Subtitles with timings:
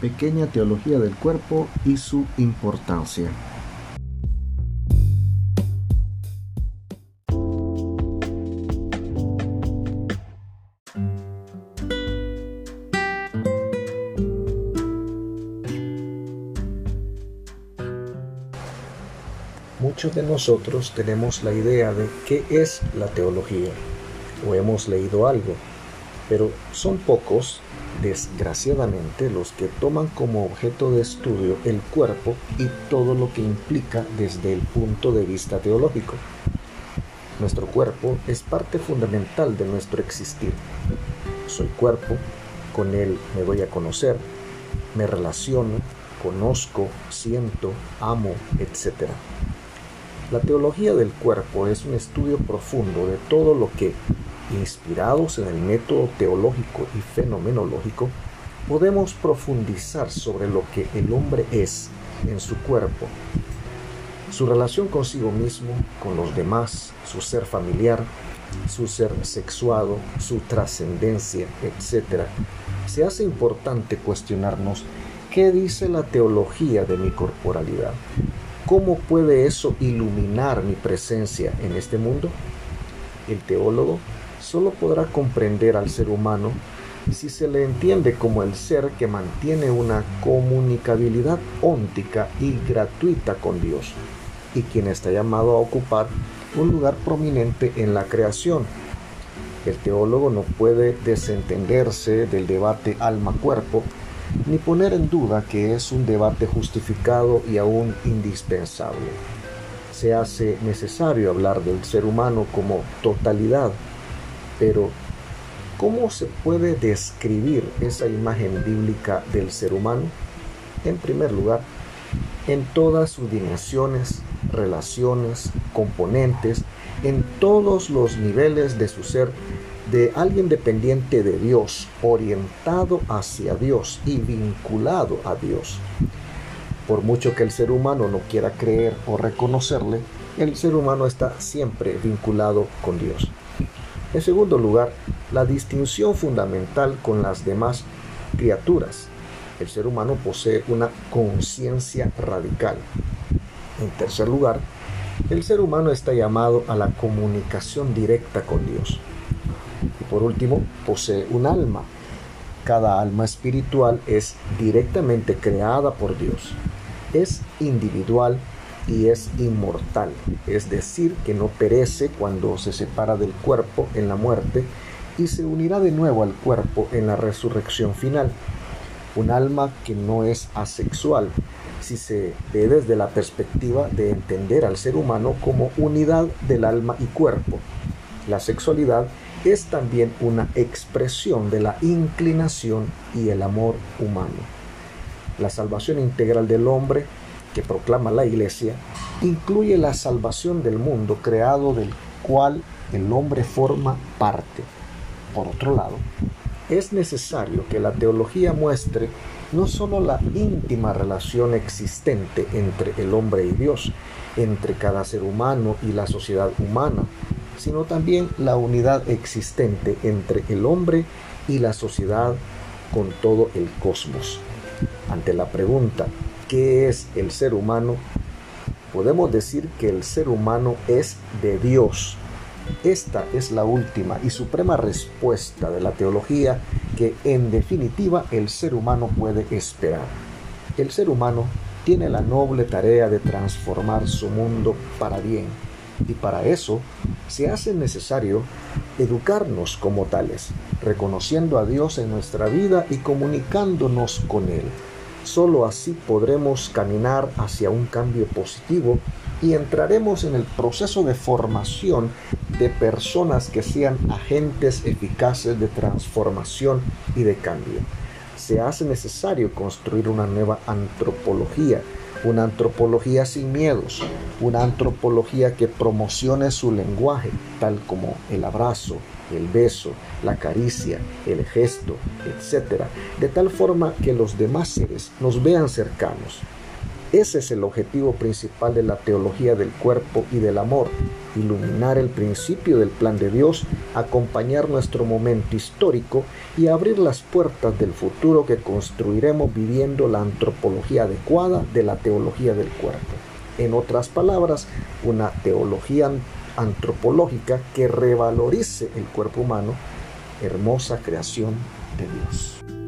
[0.00, 3.30] pequeña teología del cuerpo y su importancia.
[19.80, 23.70] Muchos de nosotros tenemos la idea de qué es la teología
[24.48, 25.54] o hemos leído algo,
[26.30, 27.60] pero son pocos,
[28.00, 34.06] desgraciadamente, los que toman como objeto de estudio el cuerpo y todo lo que implica
[34.16, 36.14] desde el punto de vista teológico.
[37.40, 40.52] Nuestro cuerpo es parte fundamental de nuestro existir.
[41.48, 42.14] Soy cuerpo,
[42.76, 44.16] con él me doy a conocer,
[44.94, 45.80] me relaciono,
[46.22, 49.08] conozco, siento, amo, etc.
[50.30, 53.94] La teología del cuerpo es un estudio profundo de todo lo que,
[54.52, 58.08] inspirados en el método teológico y fenomenológico,
[58.68, 61.88] podemos profundizar sobre lo que el hombre es
[62.26, 63.06] en su cuerpo,
[64.30, 65.70] su relación consigo mismo,
[66.02, 68.02] con los demás, su ser familiar,
[68.68, 72.26] su ser sexuado, su trascendencia, etc.
[72.86, 74.84] Se hace importante cuestionarnos
[75.32, 77.92] qué dice la teología de mi corporalidad,
[78.70, 82.30] ¿Cómo puede eso iluminar mi presencia en este mundo?
[83.26, 83.98] El teólogo
[84.50, 86.50] solo podrá comprender al ser humano
[87.12, 93.60] si se le entiende como el ser que mantiene una comunicabilidad óntica y gratuita con
[93.60, 93.92] Dios,
[94.54, 96.08] y quien está llamado a ocupar
[96.56, 98.64] un lugar prominente en la creación.
[99.64, 103.84] El teólogo no puede desentenderse del debate alma-cuerpo
[104.46, 109.10] ni poner en duda que es un debate justificado y aún indispensable.
[109.92, 113.70] Se hace necesario hablar del ser humano como totalidad,
[114.60, 114.90] pero
[115.78, 120.02] ¿cómo se puede describir esa imagen bíblica del ser humano?
[120.84, 121.62] En primer lugar,
[122.46, 124.20] en todas sus dimensiones,
[124.52, 126.62] relaciones, componentes,
[127.02, 129.32] en todos los niveles de su ser
[129.90, 135.78] de alguien dependiente de Dios, orientado hacia Dios y vinculado a Dios.
[136.86, 140.00] Por mucho que el ser humano no quiera creer o reconocerle,
[140.38, 143.30] el ser humano está siempre vinculado con Dios.
[144.12, 144.92] En segundo lugar,
[145.32, 147.84] la distinción fundamental con las demás
[148.36, 149.06] criaturas.
[149.60, 152.76] El ser humano posee una conciencia radical.
[153.80, 154.58] En tercer lugar,
[155.28, 158.98] el ser humano está llamado a la comunicación directa con Dios.
[160.00, 161.82] Y por último, posee un alma.
[162.64, 166.50] Cada alma espiritual es directamente creada por Dios.
[167.12, 168.38] Es individual
[168.90, 170.10] y es inmortal,
[170.46, 174.64] es decir, que no perece cuando se separa del cuerpo en la muerte
[175.16, 178.32] y se unirá de nuevo al cuerpo en la resurrección final.
[179.14, 181.28] Un alma que no es asexual,
[181.80, 186.96] si se ve desde la perspectiva de entender al ser humano como unidad del alma
[186.98, 187.58] y cuerpo.
[188.28, 189.06] La sexualidad
[189.44, 194.60] es también una expresión de la inclinación y el amor humano.
[195.38, 197.06] La salvación integral del hombre
[197.54, 198.74] que proclama la Iglesia
[199.22, 201.90] incluye la salvación del mundo creado del
[202.22, 202.62] cual
[202.92, 204.62] el hombre forma parte.
[205.34, 205.96] Por otro lado,
[206.68, 209.08] es necesario que la teología muestre
[209.52, 213.92] no sólo la íntima relación existente entre el hombre y Dios,
[214.36, 217.02] entre cada ser humano y la sociedad humana,
[217.58, 221.04] sino también la unidad existente entre el hombre
[221.48, 222.34] y la sociedad
[222.94, 224.38] con todo el cosmos.
[225.10, 226.06] Ante la pregunta,
[226.50, 227.94] ¿qué es el ser humano?
[228.92, 232.16] Podemos decir que el ser humano es de Dios.
[232.82, 236.60] Esta es la última y suprema respuesta de la teología
[236.96, 240.04] que en definitiva el ser humano puede esperar.
[240.76, 241.44] El ser humano
[241.84, 245.46] tiene la noble tarea de transformar su mundo para bien
[246.08, 246.80] y para eso
[247.28, 248.42] se hace necesario
[248.98, 250.48] educarnos como tales,
[250.82, 254.64] reconociendo a Dios en nuestra vida y comunicándonos con Él.
[255.24, 258.98] Solo así podremos caminar hacia un cambio positivo
[259.42, 262.10] y entraremos en el proceso de formación
[262.58, 266.80] de personas que sean agentes eficaces de transformación
[267.14, 267.80] y de cambio.
[268.36, 271.82] Se hace necesario construir una nueva antropología
[272.24, 274.02] una antropología sin miedos,
[274.40, 278.96] una antropología que promocione su lenguaje, tal como el abrazo,
[279.34, 279.92] el beso,
[280.24, 281.96] la caricia, el gesto,
[282.26, 282.84] etc.,
[283.18, 286.40] de tal forma que los demás seres nos vean cercanos.
[287.12, 290.86] Ese es el objetivo principal de la teología del cuerpo y del amor,
[291.34, 293.64] iluminar el principio del plan de Dios,
[293.96, 296.22] acompañar nuestro momento histórico
[296.56, 302.54] y abrir las puertas del futuro que construiremos viviendo la antropología adecuada de la teología
[302.54, 303.00] del cuerpo.
[303.58, 304.68] En otras palabras,
[305.02, 306.12] una teología
[306.60, 309.74] antropológica que revalorice el cuerpo humano,
[310.42, 311.54] hermosa creación
[311.96, 312.79] de Dios.